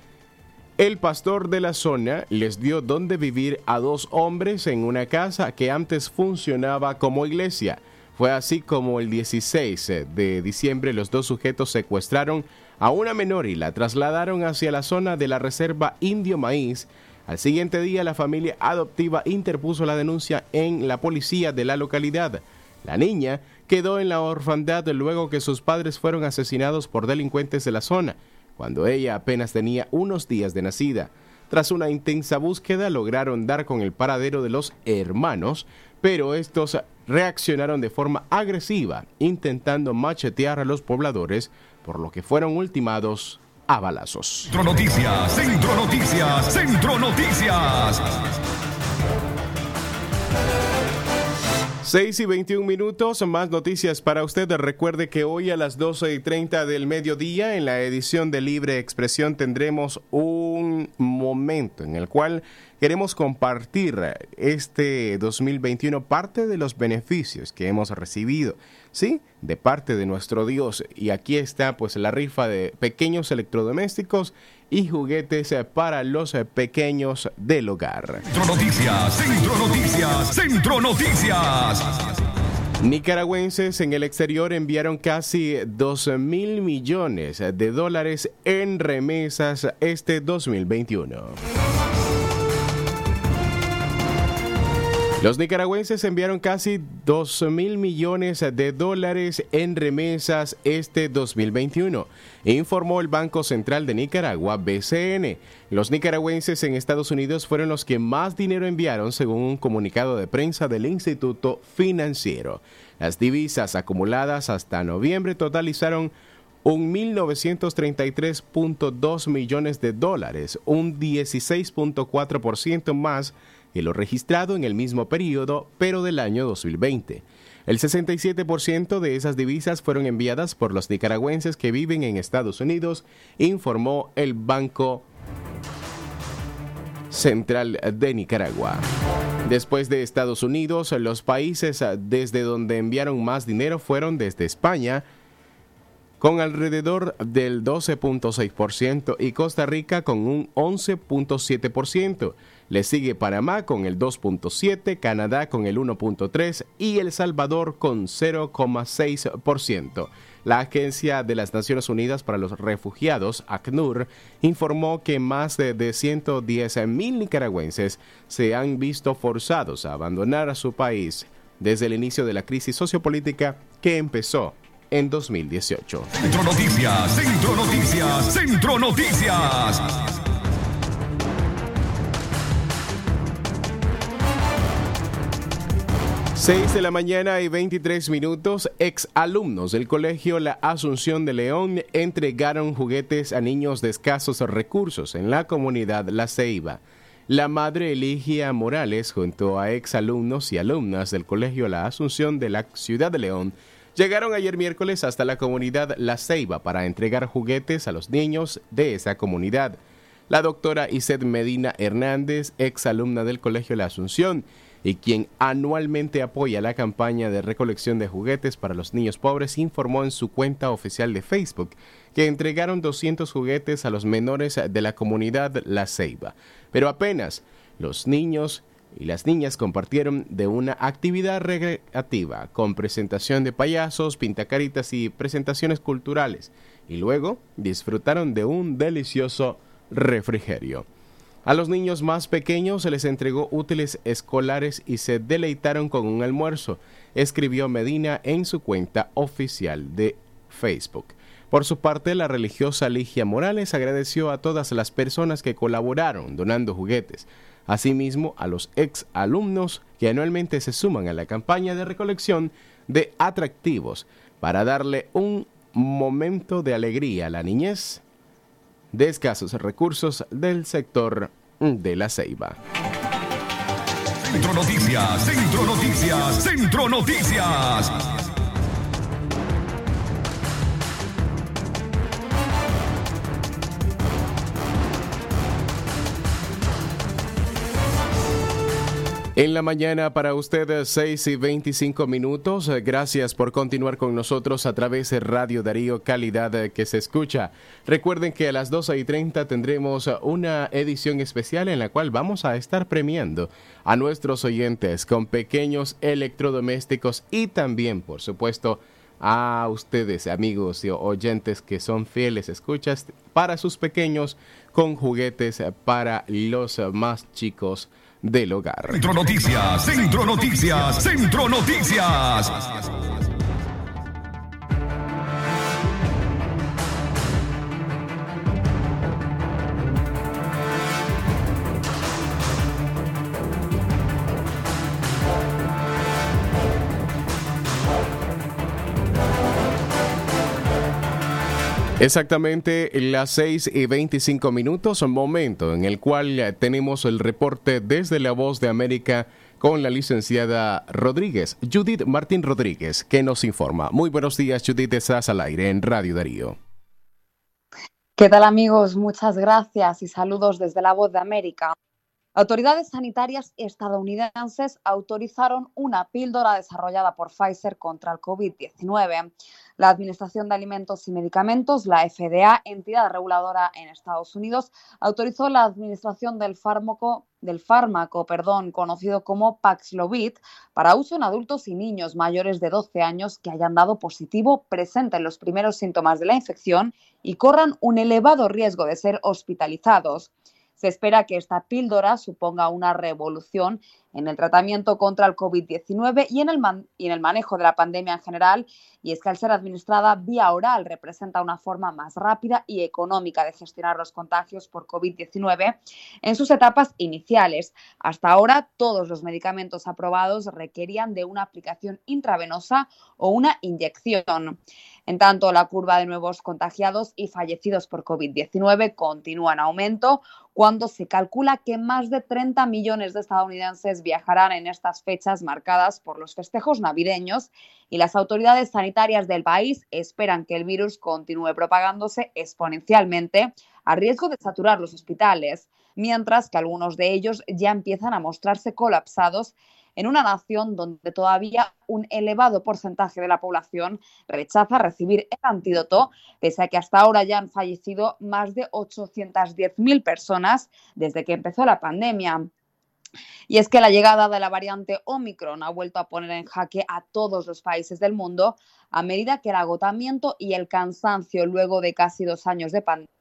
el 0.78 1.00
pastor 1.00 1.50
de 1.50 1.62
la 1.62 1.74
zona 1.74 2.28
les 2.30 2.62
dio 2.62 2.82
donde 2.82 3.18
vivir 3.18 3.62
a 3.66 3.80
dos 3.80 4.08
hombres 4.12 4.68
en 4.68 4.84
una 4.84 5.08
casa 5.08 5.54
que 5.54 5.72
antes 5.72 6.12
funcionaba 6.12 7.00
como 7.00 7.26
iglesia. 7.26 7.80
Fue 8.16 8.30
así 8.30 8.62
como 8.62 9.00
el 9.00 9.10
16 9.10 9.88
de 10.14 10.44
diciembre 10.44 10.94
los 10.94 11.10
dos 11.10 11.26
sujetos 11.26 11.72
secuestraron 11.72 12.46
a 12.78 12.92
una 12.92 13.16
menor 13.16 13.48
y 13.48 13.56
la 13.56 13.72
trasladaron 13.72 14.44
hacia 14.44 14.72
la 14.72 14.84
zona 14.84 15.18
de 15.18 15.28
la 15.28 15.40
reserva 15.40 15.96
Indio 16.00 16.38
Maíz. 16.38 16.88
Al 17.30 17.38
siguiente 17.38 17.80
día 17.80 18.04
la 18.04 18.16
familia 18.16 18.58
adoptiva 18.60 19.22
interpuso 19.24 19.86
la 19.86 19.96
denuncia 19.96 20.46
en 20.52 20.88
la 20.88 21.00
policía 21.00 21.52
de 21.52 21.64
la 21.64 21.78
localidad. 21.78 22.42
La 22.84 22.98
niña 22.98 23.42
quedó 23.68 24.00
en 24.00 24.10
la 24.10 24.20
orfandad 24.22 24.88
luego 24.88 25.30
que 25.30 25.40
sus 25.40 25.62
padres 25.62 26.00
fueron 26.00 26.24
asesinados 26.24 26.88
por 26.88 27.06
delincuentes 27.06 27.64
de 27.64 27.72
la 27.72 27.82
zona, 27.82 28.16
cuando 28.58 28.88
ella 28.88 29.14
apenas 29.14 29.54
tenía 29.54 29.88
unos 29.92 30.28
días 30.28 30.56
de 30.56 30.64
nacida. 30.64 31.12
Tras 31.52 31.70
una 31.70 31.92
intensa 31.92 32.40
búsqueda 32.40 32.90
lograron 32.90 33.46
dar 33.46 33.66
con 33.66 33.82
el 33.82 33.92
paradero 33.92 34.42
de 34.42 34.50
los 34.50 34.74
hermanos, 34.86 35.68
pero 36.02 36.34
estos 36.34 36.80
reaccionaron 37.06 37.80
de 37.80 37.92
forma 37.92 38.24
agresiva, 38.32 39.06
intentando 39.20 39.94
machetear 39.94 40.60
a 40.60 40.66
los 40.66 40.82
pobladores, 40.82 41.52
por 41.86 42.00
lo 42.00 42.10
que 42.10 42.24
fueron 42.24 42.58
ultimados 42.58 43.40
a 43.70 43.80
balazos. 43.80 44.46
Centro 44.46 44.64
Noticias, 44.64 45.32
Centro 45.32 45.76
Noticias, 45.76 46.52
Centro 46.52 46.98
Noticias. 46.98 48.02
6 51.84 52.20
y 52.20 52.26
21 52.26 52.66
minutos, 52.66 53.22
más 53.28 53.52
noticias 53.52 54.02
para 54.02 54.24
usted. 54.24 54.52
Recuerde 54.52 55.10
que 55.10 55.24
hoy 55.24 55.52
a 55.52 55.58
las 55.58 55.78
12 55.78 56.16
y 56.16 56.20
30 56.20 56.66
del 56.66 56.88
mediodía, 56.88 57.58
en 57.58 57.66
la 57.66 57.82
edición 57.82 58.32
de 58.32 58.42
Libre 58.42 58.80
Expresión, 58.80 59.36
tendremos 59.36 60.02
un 60.10 60.90
momento 60.98 61.84
en 61.84 61.96
el 61.96 62.08
cual 62.08 62.42
queremos 62.80 63.16
compartir 63.16 64.00
este 64.38 65.18
2021 65.18 66.04
parte 66.06 66.48
de 66.48 66.58
los 66.58 66.78
beneficios 66.78 67.54
que 67.54 67.68
hemos 67.68 67.92
recibido, 67.92 68.56
¿sí? 68.92 69.22
De 69.42 69.58
parte 69.58 69.96
de 69.96 70.06
nuestro 70.06 70.46
Dios. 70.46 70.84
Y 70.96 71.10
aquí 71.10 71.38
está 71.38 71.78
pues 71.78 71.96
la 71.96 72.12
rifa 72.12 72.48
de 72.48 72.74
pequeños 72.80 73.32
electrodomésticos 73.32 74.34
y 74.70 74.88
juguetes 74.88 75.54
para 75.74 76.04
los 76.04 76.34
pequeños 76.54 77.30
del 77.38 77.70
hogar. 77.70 78.22
Centro 78.24 78.46
Noticias, 78.46 79.14
Centro 79.16 79.58
Noticias, 79.58 80.36
Centro 80.36 80.82
Noticias. 80.82 81.84
Nicaragüenses 82.84 83.82
en 83.82 83.92
el 83.92 84.04
exterior 84.04 84.54
enviaron 84.54 84.98
casi 84.98 85.58
12 85.68 86.18
mil 86.18 86.62
millones 86.62 87.40
de 87.40 87.72
dólares 87.72 88.32
en 88.46 88.80
remesas 88.80 89.68
este 89.82 90.22
2021. 90.22 91.59
Los 95.22 95.38
nicaragüenses 95.38 96.06
enviaron 96.06 96.40
casi 96.40 96.80
2 97.06 97.42
mil 97.52 97.78
millones 97.78 98.40
de 98.40 98.72
dólares 98.72 99.44
en 99.52 99.76
remesas 99.76 100.56
este 100.64 101.10
2021, 101.10 102.08
informó 102.46 103.02
el 103.02 103.10
Banco 103.10 103.44
Central 103.44 103.86
de 103.86 103.96
Nicaragua, 103.96 104.56
BCN. 104.56 105.38
Los 105.72 105.92
nicaragüenses 105.92 106.64
en 106.64 106.74
Estados 106.74 107.12
Unidos 107.12 107.48
fueron 107.48 107.68
los 107.68 107.84
que 107.84 108.00
más 108.00 108.38
dinero 108.38 108.66
enviaron, 108.66 109.12
según 109.12 109.42
un 109.42 109.58
comunicado 109.58 110.16
de 110.16 110.28
prensa 110.28 110.70
del 110.70 110.86
Instituto 110.86 111.60
Financiero. 111.76 112.62
Las 112.98 113.20
divisas 113.20 113.76
acumuladas 113.76 114.50
hasta 114.50 114.86
noviembre 114.86 115.36
totalizaron 115.36 116.14
1.933.2 116.64 119.30
millones 119.30 119.82
de 119.82 119.92
dólares, 119.92 120.58
un 120.64 120.98
16.4% 120.98 122.94
más 122.94 123.32
que 123.32 123.59
lo 123.74 123.94
registrado 123.94 124.56
en 124.56 124.64
el 124.64 124.74
mismo 124.76 125.10
periodo, 125.10 125.70
pero 125.78 126.04
del 126.04 126.20
año 126.20 126.46
2020. 126.46 127.24
El 127.66 127.80
67% 127.80 129.00
de 129.00 129.16
esas 129.16 129.36
divisas 129.36 129.82
fueron 129.82 130.06
enviadas 130.06 130.56
por 130.56 130.74
los 130.74 130.90
nicaragüenses 130.90 131.56
que 131.56 131.72
viven 131.72 132.04
en 132.04 132.18
Estados 132.18 132.62
Unidos, 132.62 133.06
informó 133.38 134.12
el 134.16 134.34
Banco 134.34 135.04
Central 137.10 137.80
de 137.94 138.14
Nicaragua. 138.14 138.78
Después 139.50 139.90
de 139.90 140.04
Estados 140.04 140.44
Unidos, 140.44 140.92
los 140.94 141.22
países 141.22 141.84
desde 141.98 142.42
donde 142.42 142.78
enviaron 142.78 143.24
más 143.24 143.46
dinero 143.46 143.80
fueron 143.80 144.18
desde 144.18 144.46
España, 144.46 145.04
con 146.20 146.42
alrededor 146.42 147.16
del 147.18 147.64
12.6% 147.64 149.16
y 149.20 149.32
Costa 149.32 149.66
Rica 149.66 150.02
con 150.04 150.20
un 150.20 150.50
11.7%. 150.54 152.34
Le 152.70 152.84
sigue 152.84 153.16
Panamá 153.16 153.66
con 153.66 153.86
el 153.86 153.98
2.7%, 153.98 155.00
Canadá 155.00 155.50
con 155.50 155.66
el 155.66 155.78
1.3% 155.78 156.66
y 156.78 157.00
El 157.00 157.12
Salvador 157.12 157.78
con 157.80 158.06
0.6%. 158.06 160.10
La 160.46 160.60
Agencia 160.60 161.24
de 161.24 161.36
las 161.36 161.54
Naciones 161.54 161.90
Unidas 161.90 162.24
para 162.24 162.38
los 162.38 162.58
Refugiados, 162.58 163.44
ACNUR, 163.48 164.08
informó 164.42 165.04
que 165.04 165.20
más 165.20 165.58
de 165.58 165.94
110 165.94 166.88
mil 166.88 167.20
nicaragüenses 167.20 168.00
se 168.28 168.56
han 168.56 168.80
visto 168.80 169.16
forzados 169.16 169.86
a 169.86 169.94
abandonar 169.94 170.50
a 170.50 170.56
su 170.56 170.72
país 170.72 171.26
desde 171.60 171.88
el 171.88 171.94
inicio 171.94 172.26
de 172.26 172.34
la 172.34 172.44
crisis 172.44 172.76
sociopolítica 172.76 173.58
que 173.82 173.98
empezó 173.98 174.54
en 174.92 175.10
2018. 175.10 176.04
Centro 176.12 176.44
Noticias, 176.44 177.16
Centro 177.16 177.56
Noticias, 177.56 178.34
Centro 178.34 178.80
Noticias. 178.80 180.19
Seis 186.52 186.74
de 186.74 186.82
la 186.82 186.90
mañana 186.90 187.42
y 187.42 187.48
23 187.48 188.10
minutos, 188.10 188.72
ex 188.80 189.08
alumnos 189.14 189.72
del 189.72 189.88
colegio 189.88 190.40
La 190.40 190.54
Asunción 190.64 191.24
de 191.24 191.34
León 191.34 191.84
entregaron 191.94 192.74
juguetes 192.74 193.34
a 193.34 193.40
niños 193.40 193.82
de 193.82 193.92
escasos 193.92 194.40
recursos 194.40 195.14
en 195.14 195.30
la 195.30 195.44
comunidad 195.44 196.10
La 196.10 196.26
Ceiba. 196.26 196.80
La 197.28 197.50
madre 197.50 197.92
Eligia 197.92 198.52
Morales, 198.52 199.12
junto 199.12 199.60
a 199.60 199.72
ex 199.74 199.94
alumnos 199.94 200.52
y 200.52 200.58
alumnas 200.58 201.12
del 201.12 201.28
colegio 201.28 201.68
La 201.68 201.86
Asunción 201.86 202.40
de 202.40 202.50
la 202.50 202.66
ciudad 202.74 203.12
de 203.12 203.20
León, 203.20 203.54
Llegaron 203.94 204.34
ayer 204.34 204.58
miércoles 204.58 205.04
hasta 205.04 205.26
la 205.26 205.38
comunidad 205.38 205.94
La 205.98 206.18
Ceiba 206.18 206.64
para 206.64 206.88
entregar 206.88 207.28
juguetes 207.28 207.88
a 207.88 207.92
los 207.92 208.10
niños 208.10 208.60
de 208.72 208.96
esa 208.96 209.20
comunidad. 209.20 209.78
La 210.30 210.42
doctora 210.42 210.90
Ised 210.90 211.22
Medina 211.22 211.76
Hernández, 211.78 212.54
ex 212.58 212.88
alumna 212.88 213.24
del 213.24 213.40
Colegio 213.40 213.76
La 213.76 213.86
Asunción, 213.86 214.46
y 214.84 214.96
quien 214.96 215.28
anualmente 215.40 216.22
apoya 216.22 216.62
la 216.62 216.74
campaña 216.74 217.30
de 217.30 217.42
recolección 217.42 218.00
de 218.00 218.08
juguetes 218.08 218.58
para 218.58 218.74
los 218.74 218.94
niños 218.94 219.18
pobres, 219.18 219.58
informó 219.58 220.04
en 220.04 220.12
su 220.12 220.30
cuenta 220.30 220.72
oficial 220.72 221.14
de 221.14 221.22
Facebook 221.22 221.72
que 222.14 222.28
entregaron 222.28 222.82
200 222.82 223.32
juguetes 223.32 223.86
a 223.86 223.90
los 223.90 224.06
menores 224.06 224.60
de 224.70 224.82
la 224.82 224.96
comunidad 224.96 225.62
La 225.66 225.86
Ceiba. 225.86 226.36
Pero 226.72 226.88
apenas 226.88 227.44
los 227.78 228.08
niños 228.08 228.64
y 228.98 229.06
las 229.06 229.28
niñas 229.28 229.58
compartieron 229.58 230.26
de 230.30 230.48
una 230.48 230.76
actividad 230.80 231.42
recreativa 231.42 232.48
con 232.52 232.74
presentación 232.74 233.44
de 233.44 233.54
payasos, 233.54 234.18
pintacaritas 234.18 234.94
y 234.94 235.10
presentaciones 235.10 235.80
culturales, 235.80 236.52
y 236.88 236.98
luego 236.98 237.38
disfrutaron 237.56 238.34
de 238.34 238.46
un 238.46 238.78
delicioso 238.78 239.60
refrigerio. 239.92 240.86
A 241.46 241.54
los 241.54 241.70
niños 241.70 242.04
más 242.04 242.28
pequeños 242.28 242.84
se 242.84 242.92
les 242.92 243.06
entregó 243.06 243.48
útiles 243.52 244.00
escolares 244.04 244.84
y 244.86 244.98
se 244.98 245.20
deleitaron 245.20 245.90
con 245.90 246.06
un 246.06 246.22
almuerzo, 246.22 246.80
escribió 247.16 247.70
Medina 247.70 248.20
en 248.24 248.46
su 248.46 248.60
cuenta 248.60 249.10
oficial 249.14 249.96
de 249.96 250.16
Facebook. 250.50 251.06
Por 251.50 251.66
su 251.66 251.80
parte, 251.80 252.14
la 252.14 252.28
religiosa 252.28 252.90
Ligia 252.90 253.26
Morales 253.26 253.74
agradeció 253.74 254.30
a 254.30 254.40
todas 254.40 254.72
las 254.72 254.92
personas 254.92 255.42
que 255.42 255.56
colaboraron 255.56 256.36
donando 256.36 256.76
juguetes, 256.76 257.28
Asimismo, 257.70 258.34
a 258.38 258.48
los 258.48 258.72
ex 258.76 259.06
alumnos 259.14 259.84
que 260.00 260.10
anualmente 260.10 260.60
se 260.60 260.74
suman 260.74 261.08
a 261.08 261.14
la 261.14 261.28
campaña 261.28 261.76
de 261.76 261.86
recolección 261.86 262.52
de 262.88 263.14
atractivos 263.20 264.08
para 264.40 264.64
darle 264.64 265.08
un 265.14 265.46
momento 265.74 266.64
de 266.64 266.74
alegría 266.74 267.28
a 267.28 267.30
la 267.30 267.44
niñez 267.44 268.02
de 268.92 269.10
escasos 269.10 269.54
recursos 269.54 270.26
del 270.32 270.66
sector 270.66 271.32
de 271.60 271.96
la 271.96 272.10
ceiba. 272.10 272.56
Centro 274.32 274.54
Noticias, 274.54 275.26
Centro 275.26 275.66
Noticias, 275.66 276.44
Centro 276.44 276.90
Noticias. 276.90 278.29
'En 289.40 289.54
la 289.54 289.62
mañana 289.62 290.14
para 290.14 290.34
ustedes 290.34 290.90
6 290.90 291.28
y 291.28 291.36
25 291.38 292.08
minutos. 292.08 292.70
Gracias 292.84 293.34
por 293.34 293.54
continuar 293.54 293.96
con 293.96 294.14
nosotros 294.14 294.66
a 294.66 294.76
través 294.76 295.12
de 295.12 295.22
Radio 295.22 295.64
Darío 295.64 296.04
Calidad 296.04 296.52
que 296.72 296.86
se 296.86 296.98
escucha. 296.98 297.54
Recuerden 297.88 298.34
que 298.34 298.50
a 298.50 298.52
las 298.52 298.70
12 298.70 298.98
y 298.98 299.06
30 299.06 299.48
tendremos 299.48 300.10
una 300.24 300.68
edición 300.74 301.22
especial 301.22 301.70
en 301.70 301.80
la 301.80 301.88
cual 301.88 302.12
vamos 302.12 302.44
a 302.44 302.58
estar 302.58 302.90
premiando 302.90 303.50
a 303.86 303.96
nuestros 303.96 304.44
oyentes 304.44 305.06
con 305.06 305.26
pequeños 305.26 305.96
electrodomésticos 306.02 307.24
y 307.32 307.48
también, 307.48 308.02
por 308.02 308.20
supuesto, 308.20 308.82
a 309.22 309.70
ustedes, 309.72 310.28
amigos 310.28 310.84
y 310.84 310.90
oyentes 310.90 311.62
que 311.62 311.80
son 311.80 312.06
fieles 312.06 312.50
escuchas 312.50 313.06
para 313.32 313.56
sus 313.56 313.78
pequeños 313.78 314.36
con 314.74 314.98
juguetes 314.98 315.64
para 315.86 316.26
los 316.28 316.78
más 316.92 317.26
chicos 317.32 317.88
del 318.22 318.54
hogar. 318.54 318.90
Centro 318.92 319.14
Noticias, 319.14 319.86
Centro 319.86 320.26
Noticias, 320.26 321.04
Centro 321.04 321.50
Noticias. 321.50 322.52
Exactamente 342.00 342.90
las 342.94 343.30
6 343.32 343.72
y 343.74 343.86
25 343.86 344.54
minutos, 344.54 345.02
un 345.02 345.12
momento 345.12 345.74
en 345.74 345.84
el 345.84 346.00
cual 346.00 346.40
eh, 346.40 346.54
tenemos 346.54 347.04
el 347.04 347.20
reporte 347.20 347.82
desde 347.82 348.22
la 348.22 348.32
voz 348.32 348.62
de 348.62 348.70
América 348.70 349.28
con 349.58 349.84
la 349.84 349.90
licenciada 349.90 350.86
Rodríguez, 350.88 351.58
Judith 351.62 352.06
Martín 352.06 352.42
Rodríguez, 352.42 353.04
que 353.04 353.22
nos 353.22 353.44
informa. 353.44 353.90
Muy 353.92 354.10
buenos 354.10 354.38
días, 354.38 354.64
Judith, 354.66 354.94
estás 354.94 355.28
al 355.28 355.42
aire 355.42 355.70
en 355.70 355.82
Radio 355.82 356.16
Darío. 356.16 356.58
¿Qué 358.16 358.30
tal 358.30 358.44
amigos? 358.44 358.96
Muchas 358.96 359.38
gracias 359.38 360.02
y 360.02 360.08
saludos 360.08 360.58
desde 360.58 360.82
la 360.82 360.94
voz 360.94 361.12
de 361.12 361.20
América. 361.20 361.74
Autoridades 362.40 362.88
sanitarias 362.88 363.52
estadounidenses 363.58 364.80
autorizaron 364.86 365.74
una 365.76 366.06
píldora 366.06 366.54
desarrollada 366.54 367.14
por 367.18 367.32
Pfizer 367.32 367.78
contra 367.78 368.14
el 368.14 368.20
COVID-19. 368.20 369.34
La 369.76 369.90
Administración 369.90 370.48
de 370.48 370.56
Alimentos 370.56 371.06
y 371.10 371.12
Medicamentos, 371.12 371.86
la 371.86 372.10
FDA, 372.10 372.62
entidad 372.64 373.10
reguladora 373.12 373.70
en 373.76 373.90
Estados 373.90 374.38
Unidos, 374.38 374.72
autorizó 375.02 375.50
la 375.50 375.66
administración 375.66 376.40
del 376.40 376.56
fármaco, 376.56 377.26
del 377.42 377.60
fármaco 377.60 378.26
perdón, 378.26 378.72
conocido 378.72 379.26
como 379.26 379.60
Paxlovid 379.60 380.34
para 380.74 380.96
uso 380.96 381.18
en 381.18 381.24
adultos 381.24 381.68
y 381.68 381.76
niños 381.76 382.16
mayores 382.16 382.62
de 382.62 382.70
12 382.70 383.02
años 383.02 383.38
que 383.38 383.52
hayan 383.52 383.76
dado 383.76 384.00
positivo, 384.00 384.64
presenten 384.70 385.26
los 385.26 385.40
primeros 385.40 385.76
síntomas 385.76 386.22
de 386.22 386.28
la 386.28 386.36
infección 386.36 386.94
y 387.22 387.36
corran 387.36 387.76
un 387.82 387.98
elevado 387.98 388.48
riesgo 388.48 388.86
de 388.86 388.96
ser 388.96 389.20
hospitalizados. 389.24 390.32
Se 390.80 390.88
espera 390.88 391.26
que 391.26 391.36
esta 391.36 391.66
píldora 391.66 392.16
suponga 392.16 392.70
una 392.70 392.94
revolución 392.94 393.82
en 394.14 394.30
el 394.30 394.38
tratamiento 394.38 394.98
contra 394.98 395.26
el 395.26 395.36
COVID-19 395.36 396.28
y, 396.30 396.40
en 396.40 397.12
el 397.12 397.20
manejo 397.20 397.58
de 397.58 397.64
la 397.64 397.76
pandemia 397.76 398.14
en 398.14 398.22
general. 398.22 398.66
Y 399.04 399.12
es 399.12 399.22
que 399.22 399.28
al 399.28 399.36
ser 399.36 399.52
administrada 399.52 400.16
vía 400.16 400.50
oral 400.54 400.86
representa 400.86 401.42
una 401.42 401.58
forma 401.58 401.92
más 401.92 402.16
rápida 402.16 402.64
y 402.66 402.84
económica 402.84 403.44
de 403.44 403.52
gestionar 403.52 403.98
los 403.98 404.14
contagios 404.14 404.70
por 404.70 404.88
COVID-19 404.88 405.78
en 406.22 406.36
sus 406.38 406.50
etapas 406.50 406.96
iniciales. 406.98 407.74
Hasta 408.00 408.30
ahora, 408.30 408.70
todos 408.78 409.10
los 409.10 409.22
medicamentos 409.22 409.86
aprobados 409.86 410.46
requerían 410.46 411.14
de 411.14 411.26
una 411.26 411.42
aplicación 411.42 412.00
intravenosa 412.06 412.88
o 413.18 413.30
una 413.30 413.58
inyección. 413.60 414.60
En 415.06 415.18
tanto, 415.18 415.52
la 415.52 415.66
curva 415.66 415.98
de 415.98 416.06
nuevos 416.06 416.42
contagiados 416.42 417.14
y 417.16 417.28
fallecidos 417.28 417.88
por 417.88 418.04
COVID-19 418.04 418.96
continúa 418.96 419.54
en 419.54 419.60
aumento 419.60 420.22
cuando 420.60 420.90
se 420.90 421.08
calcula 421.08 421.62
que 421.66 421.78
más 421.78 422.10
de 422.10 422.20
30 422.20 422.66
millones 422.66 423.14
de 423.14 423.22
estadounidenses 423.22 424.04
viajarán 424.04 424.52
en 424.52 424.68
estas 424.68 425.02
fechas 425.02 425.42
marcadas 425.42 426.02
por 426.02 426.20
los 426.20 426.36
festejos 426.36 426.82
navideños 426.82 427.50
y 427.90 427.98
las 427.98 428.14
autoridades 428.14 428.72
sanitarias 428.72 429.30
del 429.30 429.44
país 429.44 429.88
esperan 429.90 430.44
que 430.44 430.58
el 430.58 430.66
virus 430.66 430.98
continúe 430.98 431.56
propagándose 431.56 432.34
exponencialmente 432.36 433.54
a 433.86 433.96
riesgo 433.96 434.28
de 434.28 434.36
saturar 434.38 434.82
los 434.82 434.94
hospitales, 434.94 435.70
mientras 435.96 436.50
que 436.50 436.58
algunos 436.58 436.98
de 436.98 437.14
ellos 437.14 437.42
ya 437.48 437.72
empiezan 437.72 438.14
a 438.14 438.20
mostrarse 438.20 438.76
colapsados 438.76 439.56
en 440.00 440.08
una 440.08 440.24
nación 440.24 440.78
donde 440.78 441.12
todavía 441.12 441.74
un 441.86 442.08
elevado 442.10 442.64
porcentaje 442.64 443.20
de 443.20 443.28
la 443.28 443.42
población 443.42 444.00
rechaza 444.30 444.78
recibir 444.78 445.28
el 445.30 445.40
antídoto, 445.42 446.12
pese 446.40 446.64
a 446.64 446.70
que 446.70 446.78
hasta 446.78 447.02
ahora 447.02 447.24
ya 447.24 447.38
han 447.38 447.50
fallecido 447.50 448.16
más 448.22 448.56
de 448.56 448.72
810.000 448.72 450.02
personas 450.02 450.70
desde 450.96 451.26
que 451.26 451.34
empezó 451.34 451.66
la 451.66 451.82
pandemia. 451.82 452.48
Y 453.50 453.58
es 453.58 453.68
que 453.68 453.82
la 453.82 453.90
llegada 453.90 454.30
de 454.30 454.40
la 454.40 454.48
variante 454.48 455.02
Omicron 455.04 455.64
ha 455.64 455.70
vuelto 455.70 456.00
a 456.00 456.08
poner 456.08 456.32
en 456.32 456.46
jaque 456.46 456.86
a 456.88 457.04
todos 457.12 457.46
los 457.46 457.62
países 457.62 458.00
del 458.00 458.14
mundo 458.14 458.56
a 458.92 459.04
medida 459.04 459.42
que 459.42 459.50
el 459.50 459.56
agotamiento 459.58 460.38
y 460.40 460.54
el 460.54 460.70
cansancio 460.70 461.46
luego 461.46 461.82
de 461.82 461.94
casi 461.94 462.24
dos 462.24 462.48
años 462.48 462.72
de 462.72 462.82
pandemia 462.82 463.19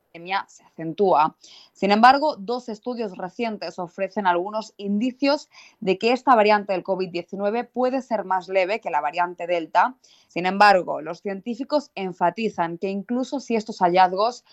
se 0.49 0.65
acentúa. 0.65 1.37
Sin 1.73 1.91
embargo, 1.91 2.37
dos 2.37 2.69
estudios 2.69 3.17
recientes 3.17 3.79
ofrecen 3.79 4.27
algunos 4.27 4.75
indicios 4.77 5.49
de 5.81 5.99
que 5.99 6.13
esta 6.13 6.35
variante 6.35 6.73
del 6.73 6.85
COVID-19 6.85 7.69
puede 7.69 8.03
ser 8.03 8.25
más 8.25 8.49
leve 8.49 8.81
que 8.81 8.91
la 8.91 9.01
variante 9.01 9.47
Delta. 9.47 9.97
Sin 10.27 10.47
embargo, 10.47 11.01
los 11.01 11.21
científicos 11.21 11.91
enfatizan 11.95 12.79
que 12.79 12.89
incluso 12.89 13.41
si 13.41 13.57
estos 13.57 13.79
hallazgos 13.79 14.45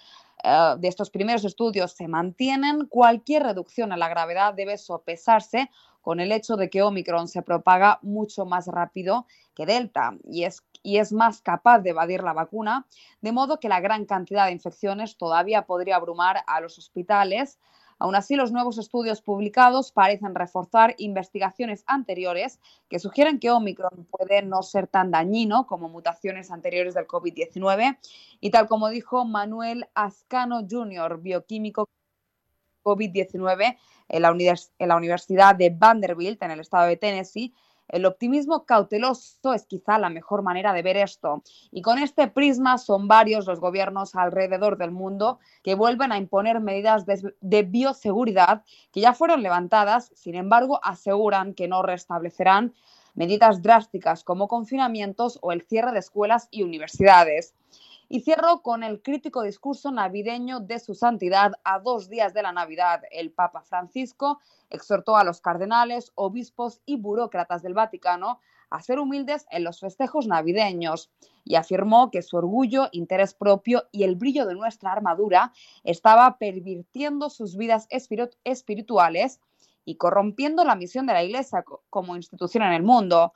eh, 0.44 0.76
de 0.78 0.88
estos 0.88 1.10
primeros 1.10 1.46
estudios 1.46 1.94
se 1.94 2.08
mantienen, 2.08 2.86
cualquier 2.88 3.44
reducción 3.44 3.92
en 3.92 4.00
la 4.00 4.10
gravedad 4.10 4.54
debe 4.54 4.78
sopesarse 4.78 5.70
con 6.02 6.20
el 6.20 6.32
hecho 6.32 6.56
de 6.56 6.70
que 6.70 6.84
Omicron 6.84 7.28
se 7.28 7.42
propaga 7.42 7.98
mucho 8.04 8.46
más 8.46 8.68
rápido 8.68 9.26
que 9.56 9.66
Delta 9.66 10.16
y 10.24 10.44
es, 10.44 10.62
y 10.86 11.00
es 11.00 11.12
más 11.12 11.42
capaz 11.42 11.80
de 11.80 11.90
evadir 11.90 12.24
la 12.24 12.34
vacuna, 12.34 12.86
de 13.22 13.32
modo 13.32 13.60
que 13.60 13.68
la 13.68 13.80
gran 13.80 14.06
cantidad 14.06 14.46
de 14.46 14.52
infecciones 14.52 15.18
todavía 15.18 15.66
podría 15.66 15.96
abrumar 15.96 16.44
a 16.46 16.62
los 16.62 16.78
hospitales. 16.78 17.60
Aún 17.98 18.14
así, 18.14 18.36
los 18.36 18.52
nuevos 18.52 18.78
estudios 18.78 19.22
publicados 19.22 19.92
parecen 19.92 20.36
reforzar 20.36 20.94
investigaciones 21.00 21.84
anteriores 21.88 22.60
que 22.88 23.00
sugieren 23.00 23.40
que 23.40 23.50
Omicron 23.50 24.06
puede 24.12 24.44
no 24.44 24.62
ser 24.62 24.86
tan 24.86 25.10
dañino 25.10 25.66
como 25.66 25.90
mutaciones 25.90 26.52
anteriores 26.52 26.94
del 26.94 27.08
COVID-19. 27.08 27.98
Y 28.40 28.52
tal 28.52 28.68
como 28.68 28.90
dijo 28.90 29.26
Manuel 29.26 29.88
Ascano 29.96 30.68
Jr., 30.70 31.20
bioquímico 31.20 31.90
COVID-19 32.84 33.78
en 34.10 34.24
en 34.78 34.88
la 34.88 34.96
Universidad 34.96 35.56
de 35.56 35.72
Vanderbilt, 35.72 36.44
en 36.44 36.52
el 36.52 36.60
estado 36.60 36.86
de 36.86 36.98
Tennessee, 36.98 37.56
el 37.88 38.06
optimismo 38.06 38.66
cauteloso 38.66 39.54
es 39.54 39.66
quizá 39.66 40.00
la 40.00 40.10
mejor 40.10 40.42
manera 40.42 40.74
de 40.74 40.82
ver 40.82 40.98
esto. 40.98 41.44
Y 41.72 41.82
con 41.82 42.00
este 42.00 42.28
prisma 42.28 42.78
son 42.78 43.08
varios 43.08 43.46
los 43.46 43.60
gobiernos 43.60 44.16
alrededor 44.16 44.78
del 44.78 44.92
mundo 44.92 45.40
que 45.64 45.76
vuelven 45.76 46.12
a 46.12 46.18
imponer 46.18 46.60
medidas 46.60 47.06
de, 47.06 47.34
de, 47.42 47.64
bioseguridad 47.64 48.64
que 48.92 49.02
ya 49.02 49.14
fueron 49.14 49.44
levantadas, 49.44 50.12
sin 50.16 50.36
embargo, 50.36 50.80
aseguran 50.84 51.54
que 51.54 51.68
no 51.68 51.84
restablecerán 51.84 52.74
medidas 53.14 53.62
drásticas 53.62 54.24
como 54.24 54.48
confinamientos 54.48 55.40
o 55.42 55.52
el 55.52 55.62
cierre 55.62 55.92
de 55.92 56.00
escuelas 56.00 56.48
y 56.52 56.64
universidades. 56.64 57.56
Y 58.08 58.22
cierro 58.22 58.62
con 58.62 58.84
el 58.84 59.02
crítico 59.02 59.42
discurso 59.42 59.92
navideño 59.92 60.60
de 60.60 60.80
su 60.80 60.94
santidad 60.94 61.54
a 61.64 61.80
dos 61.80 62.10
días 62.10 62.34
de 62.34 62.44
la 62.44 62.52
Navidad. 62.52 63.02
El 63.12 63.32
Papa 63.32 63.62
Francisco 63.62 64.40
exhortó 64.70 65.18
a 65.18 65.24
los 65.24 65.42
cardenales, 65.42 66.12
obispos 66.16 66.82
y 66.86 66.98
burócratas 66.98 67.64
del 67.64 67.74
Vaticano 67.74 68.40
a 68.70 68.82
ser 68.82 69.00
humildes 69.00 69.46
en 69.52 69.64
los 69.64 69.80
festejos 69.80 70.28
navideños 70.28 71.12
y 71.44 71.56
afirmó 71.56 72.12
que 72.12 72.22
su 72.22 72.38
orgullo, 72.38 72.90
interés 72.92 73.34
propio 73.34 73.84
y 73.92 74.04
el 74.04 74.16
brillo 74.16 74.46
de 74.46 74.56
nuestra 74.56 74.92
armadura 74.92 75.54
estaba 75.84 76.38
pervirtiendo 76.38 77.30
sus 77.30 77.56
vidas 77.56 77.88
espirituales 78.44 79.40
y 79.86 79.96
corrompiendo 79.96 80.64
la 80.66 80.76
misión 80.76 81.06
de 81.06 81.14
la 81.14 81.24
Iglesia 81.24 81.64
como 81.90 82.16
institución 82.16 82.64
en 82.64 82.74
el 82.74 82.84
mundo. 82.84 83.34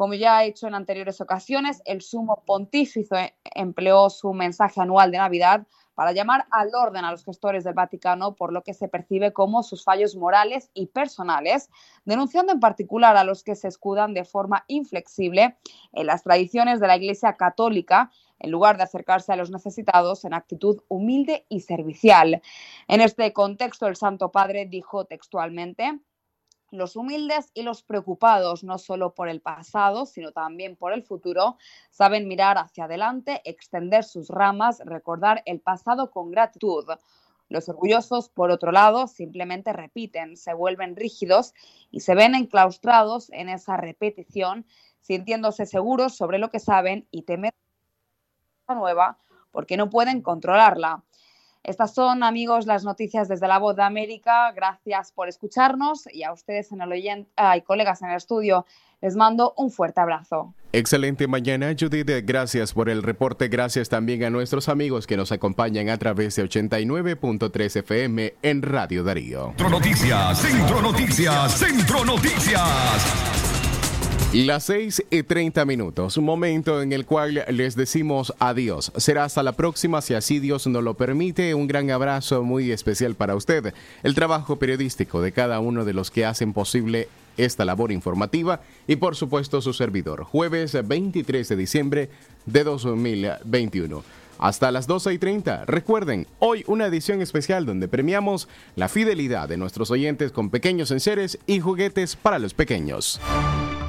Como 0.00 0.14
ya 0.14 0.38
ha 0.38 0.44
hecho 0.44 0.66
en 0.66 0.74
anteriores 0.74 1.20
ocasiones, 1.20 1.82
el 1.84 2.00
sumo 2.00 2.42
pontífice 2.46 3.34
empleó 3.44 4.08
su 4.08 4.32
mensaje 4.32 4.80
anual 4.80 5.10
de 5.10 5.18
Navidad 5.18 5.66
para 5.94 6.12
llamar 6.12 6.46
al 6.50 6.70
orden 6.74 7.04
a 7.04 7.10
los 7.10 7.22
gestores 7.22 7.64
del 7.64 7.74
Vaticano 7.74 8.34
por 8.34 8.50
lo 8.50 8.62
que 8.62 8.72
se 8.72 8.88
percibe 8.88 9.34
como 9.34 9.62
sus 9.62 9.84
fallos 9.84 10.16
morales 10.16 10.70
y 10.72 10.86
personales, 10.86 11.68
denunciando 12.06 12.50
en 12.50 12.60
particular 12.60 13.18
a 13.18 13.24
los 13.24 13.44
que 13.44 13.54
se 13.54 13.68
escudan 13.68 14.14
de 14.14 14.24
forma 14.24 14.64
inflexible 14.68 15.58
en 15.92 16.06
las 16.06 16.22
tradiciones 16.22 16.80
de 16.80 16.86
la 16.86 16.96
Iglesia 16.96 17.36
Católica 17.36 18.10
en 18.38 18.50
lugar 18.50 18.78
de 18.78 18.84
acercarse 18.84 19.34
a 19.34 19.36
los 19.36 19.50
necesitados 19.50 20.24
en 20.24 20.32
actitud 20.32 20.80
humilde 20.88 21.44
y 21.50 21.60
servicial. 21.60 22.40
En 22.88 23.02
este 23.02 23.34
contexto, 23.34 23.86
el 23.86 23.96
Santo 23.96 24.32
Padre 24.32 24.64
dijo 24.64 25.04
textualmente, 25.04 26.00
los 26.70 26.96
humildes 26.96 27.50
y 27.54 27.62
los 27.62 27.82
preocupados 27.82 28.64
no 28.64 28.78
solo 28.78 29.14
por 29.14 29.28
el 29.28 29.40
pasado, 29.40 30.06
sino 30.06 30.32
también 30.32 30.76
por 30.76 30.92
el 30.92 31.02
futuro, 31.02 31.56
saben 31.90 32.28
mirar 32.28 32.58
hacia 32.58 32.84
adelante, 32.84 33.40
extender 33.44 34.04
sus 34.04 34.28
ramas, 34.28 34.80
recordar 34.84 35.42
el 35.46 35.60
pasado 35.60 36.10
con 36.10 36.30
gratitud. 36.30 36.86
Los 37.48 37.68
orgullosos, 37.68 38.28
por 38.28 38.50
otro 38.50 38.70
lado, 38.70 39.08
simplemente 39.08 39.72
repiten, 39.72 40.36
se 40.36 40.54
vuelven 40.54 40.94
rígidos 40.94 41.52
y 41.90 42.00
se 42.00 42.14
ven 42.14 42.34
enclaustrados 42.34 43.30
en 43.30 43.48
esa 43.48 43.76
repetición, 43.76 44.66
sintiéndose 45.00 45.66
seguros 45.66 46.16
sobre 46.16 46.38
lo 46.38 46.50
que 46.50 46.60
saben 46.60 47.08
y 47.10 47.22
temen 47.22 47.50
nueva 48.68 49.18
porque 49.50 49.76
no 49.76 49.90
pueden 49.90 50.22
controlarla. 50.22 51.02
Estas 51.62 51.94
son, 51.94 52.22
amigos, 52.22 52.66
las 52.66 52.84
noticias 52.84 53.28
desde 53.28 53.46
la 53.46 53.58
voz 53.58 53.76
de 53.76 53.82
América. 53.82 54.50
Gracias 54.52 55.12
por 55.12 55.28
escucharnos 55.28 56.08
y 56.12 56.22
a 56.22 56.32
ustedes 56.32 56.72
en 56.72 56.80
el 56.80 56.90
oyente, 56.90 57.30
y 57.56 57.60
colegas 57.62 58.02
en 58.02 58.10
el 58.10 58.16
estudio, 58.16 58.64
les 59.02 59.16
mando 59.16 59.54
un 59.56 59.70
fuerte 59.70 60.00
abrazo. 60.00 60.54
Excelente 60.72 61.26
mañana, 61.26 61.74
Judith. 61.78 62.10
Gracias 62.24 62.72
por 62.72 62.88
el 62.88 63.02
reporte. 63.02 63.48
Gracias 63.48 63.88
también 63.88 64.24
a 64.24 64.30
nuestros 64.30 64.68
amigos 64.68 65.06
que 65.06 65.16
nos 65.16 65.32
acompañan 65.32 65.88
a 65.88 65.98
través 65.98 66.36
de 66.36 66.44
89.3 66.44 67.76
FM 67.76 68.34
en 68.42 68.62
Radio 68.62 69.02
Darío. 69.02 69.46
Centro 69.48 69.70
Noticias, 69.70 70.38
Centro 70.38 70.82
Noticias, 70.82 71.52
Centro 71.58 72.04
Noticias. 72.04 73.39
Las 74.32 74.62
6 74.66 75.06
y 75.10 75.24
30 75.24 75.64
minutos, 75.64 76.16
un 76.16 76.24
momento 76.24 76.82
en 76.82 76.92
el 76.92 77.04
cual 77.04 77.44
les 77.48 77.74
decimos 77.74 78.32
adiós. 78.38 78.92
Será 78.96 79.24
hasta 79.24 79.42
la 79.42 79.50
próxima, 79.50 80.00
si 80.02 80.14
así 80.14 80.38
Dios 80.38 80.68
nos 80.68 80.84
lo 80.84 80.94
permite. 80.94 81.52
Un 81.52 81.66
gran 81.66 81.90
abrazo 81.90 82.44
muy 82.44 82.70
especial 82.70 83.16
para 83.16 83.34
usted. 83.34 83.74
El 84.04 84.14
trabajo 84.14 84.54
periodístico 84.54 85.20
de 85.20 85.32
cada 85.32 85.58
uno 85.58 85.84
de 85.84 85.94
los 85.94 86.12
que 86.12 86.26
hacen 86.26 86.52
posible 86.52 87.08
esta 87.36 87.64
labor 87.64 87.90
informativa 87.90 88.60
y 88.86 88.94
por 88.94 89.16
supuesto 89.16 89.60
su 89.60 89.72
servidor. 89.72 90.22
Jueves 90.22 90.76
23 90.86 91.48
de 91.48 91.56
diciembre 91.56 92.10
de 92.46 92.62
2021 92.62 94.04
hasta 94.38 94.70
las 94.70 94.86
12 94.86 95.12
y 95.12 95.18
30. 95.18 95.64
Recuerden, 95.66 96.28
hoy 96.38 96.62
una 96.68 96.86
edición 96.86 97.20
especial 97.20 97.66
donde 97.66 97.88
premiamos 97.88 98.46
la 98.76 98.88
fidelidad 98.88 99.48
de 99.48 99.56
nuestros 99.56 99.90
oyentes 99.90 100.30
con 100.30 100.50
pequeños 100.50 100.92
enseres 100.92 101.36
y 101.48 101.58
juguetes 101.58 102.14
para 102.14 102.38
los 102.38 102.54
pequeños. 102.54 103.20